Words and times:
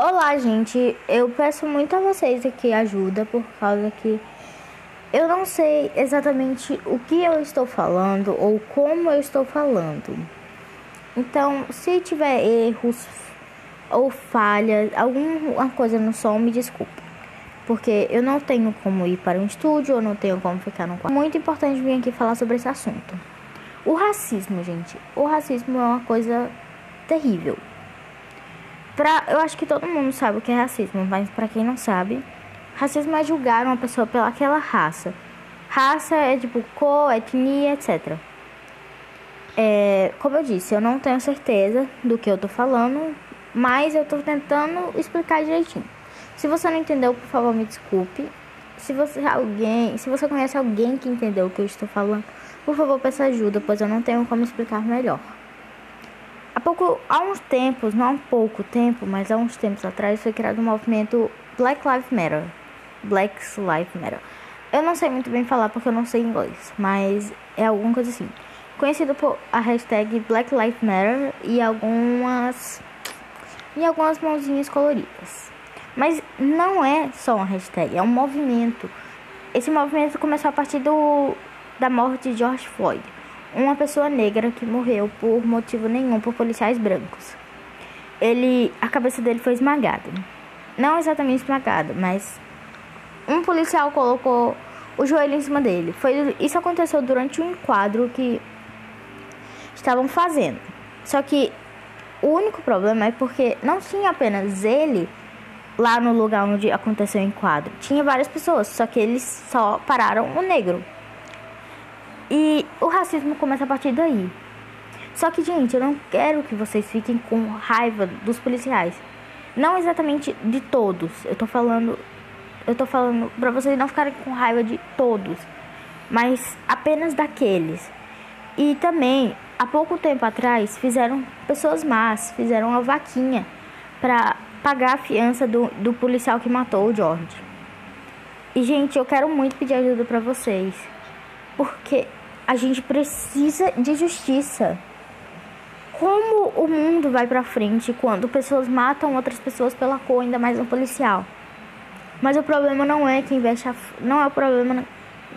Olá, 0.00 0.38
gente. 0.38 0.96
Eu 1.08 1.28
peço 1.28 1.66
muito 1.66 1.96
a 1.96 1.98
vocês 1.98 2.46
aqui 2.46 2.72
ajuda 2.72 3.26
por 3.26 3.42
causa 3.58 3.92
que 4.00 4.20
eu 5.12 5.26
não 5.26 5.44
sei 5.44 5.90
exatamente 5.96 6.78
o 6.86 7.00
que 7.00 7.24
eu 7.24 7.40
estou 7.40 7.66
falando 7.66 8.30
ou 8.38 8.60
como 8.72 9.10
eu 9.10 9.18
estou 9.18 9.44
falando. 9.44 10.16
Então, 11.16 11.66
se 11.70 11.98
tiver 11.98 12.44
erros 12.44 13.08
ou 13.90 14.08
falhas, 14.08 14.96
alguma 14.96 15.68
coisa 15.70 15.98
no 15.98 16.12
som, 16.12 16.38
me 16.38 16.52
desculpe. 16.52 17.02
Porque 17.66 18.06
eu 18.08 18.22
não 18.22 18.38
tenho 18.38 18.72
como 18.84 19.04
ir 19.04 19.16
para 19.16 19.40
um 19.40 19.46
estúdio, 19.46 19.96
eu 19.96 20.00
não 20.00 20.14
tenho 20.14 20.40
como 20.40 20.60
ficar 20.60 20.86
no 20.86 20.96
quarto. 20.96 21.12
Muito 21.12 21.36
importante 21.36 21.80
vir 21.80 21.98
aqui 21.98 22.12
falar 22.12 22.36
sobre 22.36 22.54
esse 22.54 22.68
assunto. 22.68 23.18
O 23.84 23.94
racismo, 23.94 24.62
gente. 24.62 24.96
O 25.16 25.24
racismo 25.24 25.76
é 25.76 25.82
uma 25.82 26.00
coisa 26.04 26.48
terrível. 27.08 27.58
Pra, 28.98 29.22
eu 29.28 29.38
acho 29.38 29.56
que 29.56 29.64
todo 29.64 29.86
mundo 29.86 30.10
sabe 30.10 30.38
o 30.38 30.40
que 30.40 30.50
é 30.50 30.56
racismo, 30.56 31.06
mas 31.06 31.30
para 31.30 31.46
quem 31.46 31.64
não 31.64 31.76
sabe, 31.76 32.20
racismo 32.74 33.14
é 33.14 33.22
julgar 33.22 33.64
uma 33.64 33.76
pessoa 33.76 34.08
pelaquela 34.08 34.58
raça. 34.58 35.14
Raça 35.68 36.16
é 36.16 36.36
tipo 36.36 36.64
cor, 36.74 37.12
etnia, 37.12 37.74
etc. 37.74 38.16
É, 39.56 40.12
como 40.18 40.36
eu 40.38 40.42
disse, 40.42 40.74
eu 40.74 40.80
não 40.80 40.98
tenho 40.98 41.20
certeza 41.20 41.86
do 42.02 42.18
que 42.18 42.28
eu 42.28 42.36
tô 42.36 42.48
falando, 42.48 43.14
mas 43.54 43.94
eu 43.94 44.04
tô 44.04 44.16
tentando 44.16 44.92
explicar 44.98 45.44
direitinho. 45.44 45.84
Se 46.36 46.48
você 46.48 46.68
não 46.68 46.78
entendeu, 46.78 47.14
por 47.14 47.28
favor, 47.28 47.54
me 47.54 47.66
desculpe. 47.66 48.28
Se 48.78 48.92
você 48.92 49.24
alguém, 49.24 49.96
se 49.96 50.10
você 50.10 50.26
conhece 50.26 50.58
alguém 50.58 50.96
que 50.96 51.08
entendeu 51.08 51.46
o 51.46 51.50
que 51.50 51.60
eu 51.60 51.66
estou 51.66 51.86
falando, 51.86 52.24
por 52.64 52.74
favor, 52.74 52.98
peça 52.98 53.26
ajuda, 53.26 53.62
pois 53.64 53.80
eu 53.80 53.86
não 53.86 54.02
tenho 54.02 54.26
como 54.26 54.42
explicar 54.42 54.82
melhor. 54.82 55.20
Pouco, 56.68 57.00
há 57.08 57.20
uns 57.20 57.40
tempos, 57.40 57.94
não 57.94 58.10
há 58.10 58.14
pouco 58.28 58.62
tempo, 58.62 59.06
mas 59.06 59.30
há 59.30 59.38
uns 59.38 59.56
tempos 59.56 59.86
atrás 59.86 60.20
foi 60.20 60.34
criado 60.34 60.58
o 60.58 60.60
um 60.60 60.64
movimento 60.64 61.30
Black 61.56 61.80
Lives 61.88 62.10
Matter. 62.10 62.42
Black 63.02 63.34
Lives 63.56 63.94
Matter. 63.94 64.18
Eu 64.70 64.82
não 64.82 64.94
sei 64.94 65.08
muito 65.08 65.30
bem 65.30 65.46
falar 65.46 65.70
porque 65.70 65.88
eu 65.88 65.92
não 65.94 66.04
sei 66.04 66.20
inglês, 66.20 66.74
mas 66.76 67.32
é 67.56 67.64
alguma 67.64 67.94
coisa 67.94 68.10
assim. 68.10 68.28
Conhecido 68.76 69.14
por 69.14 69.38
a 69.50 69.60
hashtag 69.60 70.20
Black 70.28 70.54
Lives 70.54 70.82
Matter 70.82 71.32
e 71.42 71.58
algumas 71.58 72.82
e 73.74 73.82
algumas 73.82 74.18
mãozinhas 74.18 74.68
coloridas. 74.68 75.50
Mas 75.96 76.22
não 76.38 76.84
é 76.84 77.08
só 77.14 77.36
uma 77.36 77.46
hashtag, 77.46 77.96
é 77.96 78.02
um 78.02 78.06
movimento. 78.06 78.90
Esse 79.54 79.70
movimento 79.70 80.18
começou 80.18 80.50
a 80.50 80.52
partir 80.52 80.80
do, 80.80 81.34
da 81.80 81.88
morte 81.88 82.28
de 82.28 82.36
George 82.36 82.68
Floyd 82.68 83.02
uma 83.54 83.74
pessoa 83.74 84.08
negra 84.08 84.50
que 84.50 84.66
morreu 84.66 85.10
por 85.20 85.44
motivo 85.44 85.88
nenhum 85.88 86.20
por 86.20 86.34
policiais 86.34 86.78
brancos. 86.78 87.34
Ele, 88.20 88.72
a 88.80 88.88
cabeça 88.88 89.22
dele 89.22 89.38
foi 89.38 89.52
esmagada. 89.52 90.10
Não 90.76 90.98
exatamente 90.98 91.42
esmagada, 91.42 91.94
mas 91.94 92.40
um 93.26 93.42
policial 93.42 93.90
colocou 93.90 94.56
o 94.96 95.06
joelho 95.06 95.34
em 95.34 95.40
cima 95.40 95.60
dele. 95.60 95.92
Foi, 95.92 96.34
isso 96.40 96.58
aconteceu 96.58 97.00
durante 97.00 97.40
um 97.40 97.52
enquadro 97.52 98.10
que 98.14 98.40
estavam 99.74 100.08
fazendo. 100.08 100.58
Só 101.04 101.22
que 101.22 101.52
o 102.20 102.28
único 102.28 102.60
problema 102.62 103.06
é 103.06 103.12
porque 103.12 103.56
não 103.62 103.80
tinha 103.80 104.10
apenas 104.10 104.64
ele 104.64 105.08
lá 105.78 106.00
no 106.00 106.12
lugar 106.12 106.44
onde 106.44 106.70
aconteceu 106.70 107.22
o 107.22 107.24
enquadro. 107.24 107.72
Tinha 107.80 108.02
várias 108.02 108.26
pessoas, 108.26 108.66
só 108.66 108.86
que 108.86 108.98
eles 108.98 109.22
só 109.22 109.80
pararam 109.86 110.36
o 110.36 110.42
negro. 110.42 110.84
E 112.30 112.66
o 112.80 112.86
racismo 112.86 113.34
começa 113.36 113.64
a 113.64 113.66
partir 113.66 113.92
daí. 113.92 114.30
Só 115.14 115.30
que, 115.30 115.42
gente, 115.42 115.74
eu 115.74 115.80
não 115.80 115.96
quero 116.10 116.42
que 116.42 116.54
vocês 116.54 116.88
fiquem 116.90 117.18
com 117.28 117.48
raiva 117.48 118.06
dos 118.24 118.38
policiais. 118.38 118.94
Não 119.56 119.76
exatamente 119.76 120.36
de 120.44 120.60
todos. 120.60 121.10
Eu 121.24 121.34
tô 121.34 121.46
falando. 121.46 121.98
Eu 122.66 122.74
tô 122.74 122.86
falando 122.86 123.32
pra 123.38 123.50
vocês 123.50 123.76
não 123.78 123.88
ficarem 123.88 124.12
com 124.24 124.30
raiva 124.32 124.62
de 124.62 124.78
todos. 124.96 125.38
Mas 126.10 126.56
apenas 126.68 127.14
daqueles. 127.14 127.90
E 128.56 128.74
também, 128.76 129.34
há 129.58 129.66
pouco 129.66 129.96
tempo 129.98 130.24
atrás, 130.24 130.76
fizeram 130.78 131.24
pessoas 131.46 131.82
más, 131.82 132.32
fizeram 132.32 132.68
uma 132.68 132.82
vaquinha 132.82 133.46
pra 134.00 134.36
pagar 134.62 134.94
a 134.94 134.98
fiança 134.98 135.46
do, 135.46 135.68
do 135.78 135.92
policial 135.92 136.38
que 136.40 136.48
matou 136.48 136.88
o 136.88 136.94
George. 136.94 137.36
E, 138.54 138.62
gente, 138.62 138.98
eu 138.98 139.04
quero 139.04 139.28
muito 139.28 139.56
pedir 139.56 139.74
ajuda 139.74 140.04
pra 140.04 140.20
vocês. 140.20 140.74
Porque 141.58 142.06
a 142.46 142.56
gente 142.56 142.80
precisa 142.80 143.70
de 143.76 143.94
justiça. 143.94 144.78
Como 145.92 146.48
o 146.50 146.66
mundo 146.66 147.10
vai 147.10 147.26
para 147.26 147.42
frente 147.42 147.92
quando 147.92 148.26
pessoas 148.28 148.66
matam 148.66 149.16
outras 149.16 149.38
pessoas 149.38 149.74
pela 149.74 149.98
cor, 149.98 150.22
ainda 150.22 150.38
mais 150.38 150.58
um 150.58 150.64
policial? 150.64 151.26
Mas 152.22 152.36
o 152.36 152.42
problema 152.42 152.86
não 152.86 153.06
é 153.06 153.20
quem 153.20 153.40
veste 153.40 153.68
a 153.68 153.74
não 154.00 154.20
é 154.20 154.26
o 154.26 154.30
problema 154.30 154.84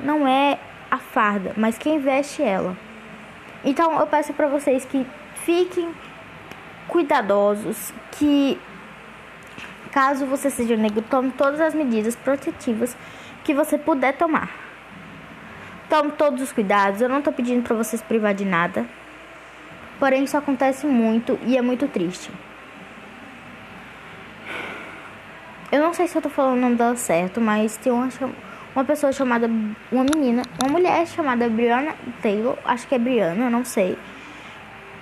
não 0.04 0.28
é 0.28 0.58
a 0.90 0.98
farda, 0.98 1.54
mas 1.58 1.78
quem 1.78 2.00
veste 2.00 2.42
ela. 2.42 2.78
Então 3.64 4.00
eu 4.00 4.08
peço 4.08 4.34
para 4.34 4.48
vocês 4.48 4.86
que 4.86 5.06
fiquem 5.44 5.92
cuidadosos, 6.88 7.94
que 8.12 8.60
caso 9.92 10.26
você 10.26 10.50
seja 10.50 10.78
negro, 10.78 11.04
tome 11.10 11.32
todas 11.32 11.60
as 11.60 11.74
medidas 11.74 12.16
protetivas 12.16 12.96
que 13.44 13.54
você 13.54 13.78
puder 13.78 14.16
tomar. 14.16 14.71
Tome 15.92 16.14
todos 16.14 16.42
os 16.42 16.54
cuidados. 16.54 17.02
Eu 17.02 17.10
não 17.10 17.22
tô 17.22 17.34
pedindo 17.34 17.64
para 17.64 17.76
vocês 17.76 18.02
privar 18.02 18.34
de 18.34 18.46
nada. 18.46 18.86
Porém, 20.00 20.24
isso 20.24 20.38
acontece 20.38 20.88
muito 20.88 21.38
e 21.46 21.58
é 21.58 21.62
muito 21.62 21.86
triste. 21.86 22.32
Eu 25.70 25.82
não 25.82 25.94
sei 25.94 26.08
se 26.08 26.18
eu 26.18 26.22
tô 26.22 26.30
falando 26.30 26.60
o 26.60 26.62
nome 26.62 26.78
dela 26.78 26.96
certo, 26.96 27.42
mas 27.42 27.76
tem 27.76 27.92
uma, 27.92 28.08
uma 28.74 28.86
pessoa 28.86 29.12
chamada. 29.12 29.48
Uma 29.92 30.06
menina, 30.06 30.44
uma 30.64 30.72
mulher 30.72 31.06
chamada 31.06 31.50
Brianna 31.50 31.94
Taylor, 32.22 32.58
acho 32.64 32.88
que 32.88 32.96
é 32.96 32.98
Brianna, 32.98 33.50
não 33.50 33.66
sei. 33.66 33.98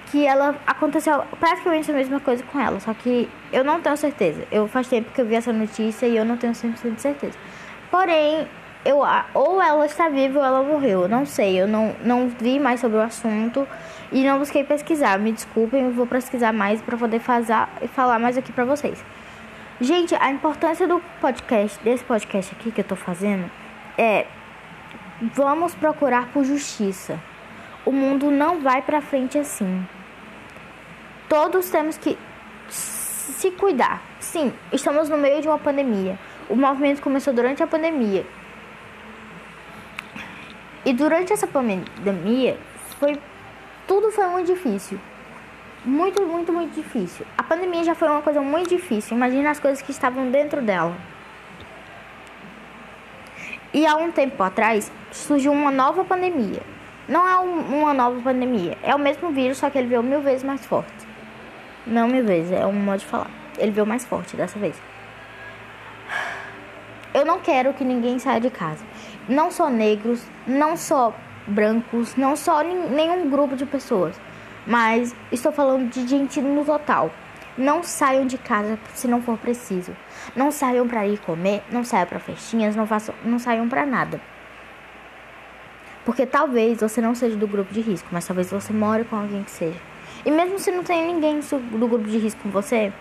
Que 0.07 0.25
ela 0.25 0.55
aconteceu 0.65 1.21
praticamente 1.39 1.91
a 1.91 1.93
mesma 1.93 2.19
coisa 2.19 2.41
com 2.41 2.59
ela, 2.59 2.79
só 2.79 2.95
que 2.95 3.29
eu 3.53 3.63
não 3.63 3.79
tenho 3.79 3.95
certeza. 3.95 4.43
Eu 4.51 4.67
faz 4.67 4.87
tempo 4.87 5.11
que 5.11 5.21
eu 5.21 5.25
vi 5.27 5.35
essa 5.35 5.53
notícia 5.53 6.07
e 6.07 6.17
eu 6.17 6.25
não 6.25 6.35
tenho 6.35 6.53
100% 6.53 6.95
de 6.95 7.01
certeza. 7.01 7.37
Porém, 7.91 8.47
eu 8.85 8.99
ou 9.33 9.61
ela 9.61 9.85
está 9.85 10.09
viva 10.09 10.39
ou 10.39 10.45
ela 10.45 10.63
morreu. 10.63 11.03
Eu 11.03 11.09
não 11.09 11.25
sei, 11.25 11.61
eu 11.61 11.67
não, 11.67 11.95
não 12.03 12.29
vi 12.29 12.59
mais 12.59 12.79
sobre 12.79 12.97
o 12.97 13.01
assunto 13.01 13.67
e 14.11 14.23
não 14.23 14.39
busquei 14.39 14.63
pesquisar. 14.63 15.19
Me 15.19 15.31
desculpem, 15.31 15.85
eu 15.85 15.91
vou 15.91 16.07
pesquisar 16.07 16.53
mais 16.53 16.81
para 16.81 16.97
poder 16.97 17.19
fazer 17.19 17.53
falar 17.93 18.19
mais 18.19 18.37
aqui 18.37 18.51
para 18.51 18.65
vocês. 18.65 19.03
Gente, 19.81 20.15
a 20.15 20.31
importância 20.31 20.87
do 20.87 21.01
podcast, 21.21 21.81
desse 21.83 22.03
podcast 22.03 22.53
aqui 22.53 22.71
que 22.71 22.81
eu 22.81 22.85
tô 22.85 22.95
fazendo 22.95 23.49
é 23.97 24.25
vamos 25.21 25.75
procurar 25.75 26.27
por 26.27 26.43
justiça. 26.43 27.19
O 27.85 27.91
mundo 27.91 28.29
não 28.29 28.61
vai 28.61 28.81
para 28.81 29.01
frente 29.01 29.37
assim. 29.37 29.85
Todos 31.27 31.69
temos 31.69 31.97
que 31.97 32.17
se 32.67 33.51
cuidar. 33.51 34.01
Sim, 34.19 34.53
estamos 34.71 35.09
no 35.09 35.17
meio 35.17 35.41
de 35.41 35.47
uma 35.47 35.59
pandemia. 35.59 36.17
O 36.49 36.55
movimento 36.55 37.01
começou 37.01 37.33
durante 37.33 37.63
a 37.63 37.67
pandemia. 37.67 38.25
E 40.85 40.93
durante 40.93 41.33
essa 41.33 41.47
pandemia, 41.47 42.57
foi 42.99 43.19
tudo 43.87 44.11
foi 44.11 44.27
muito 44.27 44.47
difícil. 44.47 44.99
Muito, 45.83 46.25
muito, 46.25 46.51
muito 46.51 46.75
difícil. 46.75 47.25
A 47.37 47.43
pandemia 47.43 47.83
já 47.83 47.95
foi 47.95 48.07
uma 48.07 48.21
coisa 48.21 48.41
muito 48.41 48.69
difícil. 48.69 49.15
Imagina 49.15 49.49
as 49.49 49.59
coisas 49.59 49.81
que 49.81 49.91
estavam 49.91 50.29
dentro 50.29 50.61
dela. 50.61 50.95
E 53.73 53.85
há 53.85 53.95
um 53.95 54.11
tempo 54.11 54.41
atrás 54.41 54.91
surgiu 55.11 55.51
uma 55.51 55.71
nova 55.71 56.03
pandemia. 56.03 56.61
Não 57.07 57.27
é 57.27 57.37
um, 57.39 57.81
uma 57.81 57.93
nova 57.93 58.21
pandemia, 58.21 58.77
é 58.83 58.93
o 58.93 58.99
mesmo 58.99 59.31
vírus, 59.31 59.57
só 59.57 59.69
que 59.69 59.79
ele 59.79 59.87
veio 59.87 60.03
mil 60.03 60.21
vezes 60.21 60.43
mais 60.43 60.63
forte. 60.63 61.07
Não 61.85 62.07
mil 62.07 62.23
vezes, 62.23 62.51
é 62.51 62.65
um 62.67 62.73
modo 62.73 62.99
de 62.99 63.05
falar. 63.05 63.31
Ele 63.57 63.71
veio 63.71 63.87
mais 63.87 64.05
forte 64.05 64.35
dessa 64.35 64.59
vez. 64.59 64.79
Eu 67.19 67.25
não 67.25 67.41
quero 67.41 67.73
que 67.73 67.83
ninguém 67.83 68.17
saia 68.17 68.39
de 68.39 68.49
casa 68.49 68.81
não 69.27 69.51
só 69.51 69.69
negros, 69.69 70.23
não 70.47 70.77
só 70.77 71.13
brancos, 71.45 72.15
não 72.15 72.33
só 72.37 72.63
nenhum 72.63 73.29
grupo 73.29 73.57
de 73.57 73.65
pessoas, 73.65 74.17
mas 74.65 75.13
estou 75.29 75.51
falando 75.51 75.89
de 75.89 76.07
gente 76.07 76.41
no 76.41 76.63
total. 76.63 77.11
Não 77.57 77.83
saiam 77.83 78.25
de 78.25 78.37
casa 78.37 78.79
se 78.93 79.05
não 79.05 79.21
for 79.21 79.37
preciso. 79.37 79.93
Não 80.33 80.49
saiam 80.49 80.87
para 80.87 81.05
ir 81.05 81.19
comer, 81.19 81.61
não 81.69 81.83
saiam 81.83 82.07
para 82.07 82.19
festinhas, 82.19 82.73
não 82.73 82.87
façam, 82.87 83.13
não 83.25 83.37
saiam 83.37 83.67
para 83.67 83.85
nada. 83.85 84.21
Porque 86.05 86.25
talvez 86.25 86.79
você 86.79 87.01
não 87.01 87.13
seja 87.13 87.35
do 87.35 87.45
grupo 87.45 87.73
de 87.73 87.81
risco, 87.81 88.07
mas 88.13 88.25
talvez 88.25 88.49
você 88.49 88.71
more 88.71 89.03
com 89.03 89.17
alguém 89.17 89.43
que 89.43 89.51
seja. 89.51 89.81
E 90.25 90.31
mesmo 90.31 90.57
se 90.57 90.71
não 90.71 90.85
tem 90.85 91.13
ninguém 91.13 91.41
do 91.41 91.87
grupo 91.89 92.07
de 92.07 92.17
risco 92.17 92.41
com 92.43 92.49
você, 92.49 92.93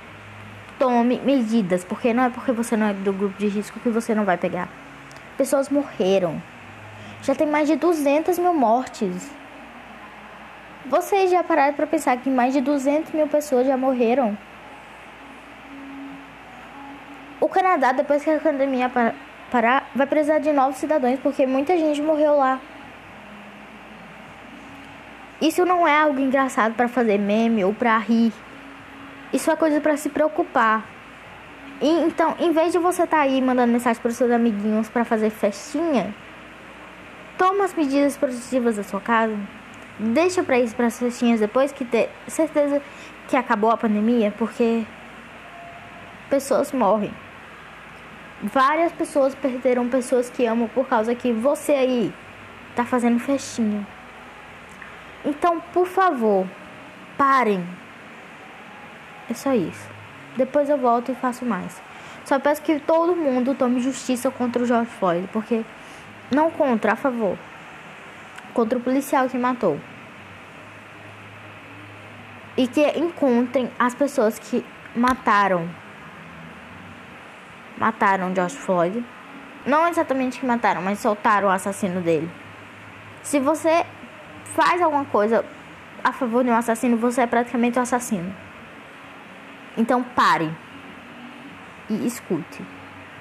tome 0.78 1.20
medidas, 1.24 1.84
porque 1.84 2.14
não 2.14 2.24
é 2.24 2.30
porque 2.30 2.52
você 2.52 2.76
não 2.76 2.86
é 2.86 2.92
do 2.92 3.12
grupo 3.12 3.38
de 3.38 3.48
risco 3.48 3.80
que 3.80 3.88
você 3.88 4.14
não 4.14 4.24
vai 4.24 4.36
pegar 4.36 4.68
pessoas 5.38 5.70
morreram. 5.70 6.42
Já 7.22 7.34
tem 7.34 7.46
mais 7.46 7.68
de 7.68 7.76
200 7.76 8.38
mil 8.38 8.52
mortes. 8.52 9.30
Vocês 10.84 11.30
já 11.30 11.44
pararam 11.44 11.74
para 11.74 11.86
pensar 11.86 12.16
que 12.18 12.28
mais 12.28 12.52
de 12.52 12.60
200 12.60 13.12
mil 13.12 13.28
pessoas 13.28 13.66
já 13.66 13.76
morreram? 13.76 14.36
O 17.40 17.48
Canadá, 17.48 17.92
depois 17.92 18.24
que 18.24 18.30
a 18.30 18.40
pandemia 18.40 18.90
parar, 19.50 19.88
vai 19.94 20.06
precisar 20.06 20.40
de 20.40 20.52
novos 20.52 20.76
cidadãos 20.76 21.20
porque 21.20 21.46
muita 21.46 21.78
gente 21.78 22.02
morreu 22.02 22.36
lá. 22.36 22.60
Isso 25.40 25.64
não 25.64 25.86
é 25.86 26.00
algo 26.00 26.18
engraçado 26.18 26.74
para 26.74 26.88
fazer 26.88 27.16
meme 27.16 27.64
ou 27.64 27.72
para 27.72 27.96
rir. 27.98 28.32
Isso 29.32 29.50
é 29.50 29.56
coisa 29.56 29.80
para 29.80 29.96
se 29.96 30.08
preocupar. 30.08 30.86
E, 31.80 31.88
então, 31.88 32.34
em 32.40 32.50
vez 32.52 32.72
de 32.72 32.78
você 32.78 33.04
estar 33.04 33.18
tá 33.18 33.22
aí 33.22 33.40
mandando 33.40 33.72
mensagem 33.72 34.00
para 34.00 34.10
os 34.10 34.16
seus 34.16 34.30
amiguinhos 34.30 34.88
para 34.88 35.04
fazer 35.04 35.30
festinha, 35.30 36.14
toma 37.36 37.64
as 37.64 37.74
medidas 37.74 38.16
protetivas 38.16 38.76
da 38.76 38.82
sua 38.82 39.00
casa. 39.00 39.36
Deixa 39.98 40.42
para 40.42 40.58
isso 40.58 40.74
para 40.74 40.86
as 40.86 40.98
festinhas 40.98 41.40
depois 41.40 41.72
que 41.72 41.84
ter 41.84 42.10
certeza 42.26 42.80
que 43.28 43.36
acabou 43.36 43.70
a 43.70 43.76
pandemia, 43.76 44.32
porque 44.36 44.84
pessoas 46.30 46.72
morrem. 46.72 47.12
Várias 48.42 48.92
pessoas 48.92 49.34
perderam 49.34 49.88
pessoas 49.88 50.30
que 50.30 50.46
amam 50.46 50.68
por 50.68 50.86
causa 50.86 51.14
que 51.14 51.32
você 51.32 51.72
aí 51.72 52.14
tá 52.74 52.84
fazendo 52.84 53.18
festinha. 53.18 53.86
Então, 55.24 55.60
por 55.72 55.86
favor, 55.86 56.46
parem. 57.16 57.64
É 59.30 59.34
só 59.34 59.52
isso. 59.52 59.88
Depois 60.36 60.70
eu 60.70 60.78
volto 60.78 61.12
e 61.12 61.14
faço 61.14 61.44
mais. 61.44 61.80
Só 62.24 62.38
peço 62.38 62.62
que 62.62 62.78
todo 62.78 63.16
mundo 63.16 63.54
tome 63.54 63.80
justiça 63.80 64.30
contra 64.30 64.62
o 64.62 64.66
George 64.66 64.90
Floyd, 64.98 65.28
porque 65.32 65.64
não 66.30 66.50
contra, 66.50 66.92
a 66.92 66.96
favor. 66.96 67.38
Contra 68.52 68.78
o 68.78 68.82
policial 68.82 69.28
que 69.28 69.38
matou. 69.38 69.80
E 72.56 72.66
que 72.66 72.86
encontrem 72.98 73.70
as 73.78 73.94
pessoas 73.94 74.38
que 74.38 74.64
mataram. 74.94 75.68
Mataram 77.78 78.34
George 78.34 78.56
Floyd. 78.56 79.04
Não 79.64 79.86
exatamente 79.88 80.40
que 80.40 80.46
mataram, 80.46 80.82
mas 80.82 80.98
soltaram 80.98 81.48
o 81.48 81.50
assassino 81.50 82.00
dele. 82.00 82.30
Se 83.22 83.38
você 83.38 83.84
faz 84.44 84.80
alguma 84.80 85.04
coisa 85.04 85.44
a 86.02 86.12
favor 86.12 86.42
de 86.42 86.50
um 86.50 86.56
assassino, 86.56 86.96
você 86.96 87.22
é 87.22 87.26
praticamente 87.26 87.78
um 87.78 87.82
assassino. 87.82 88.47
Então 89.78 90.02
pare 90.02 90.50
e 91.88 92.04
escute. 92.04 92.64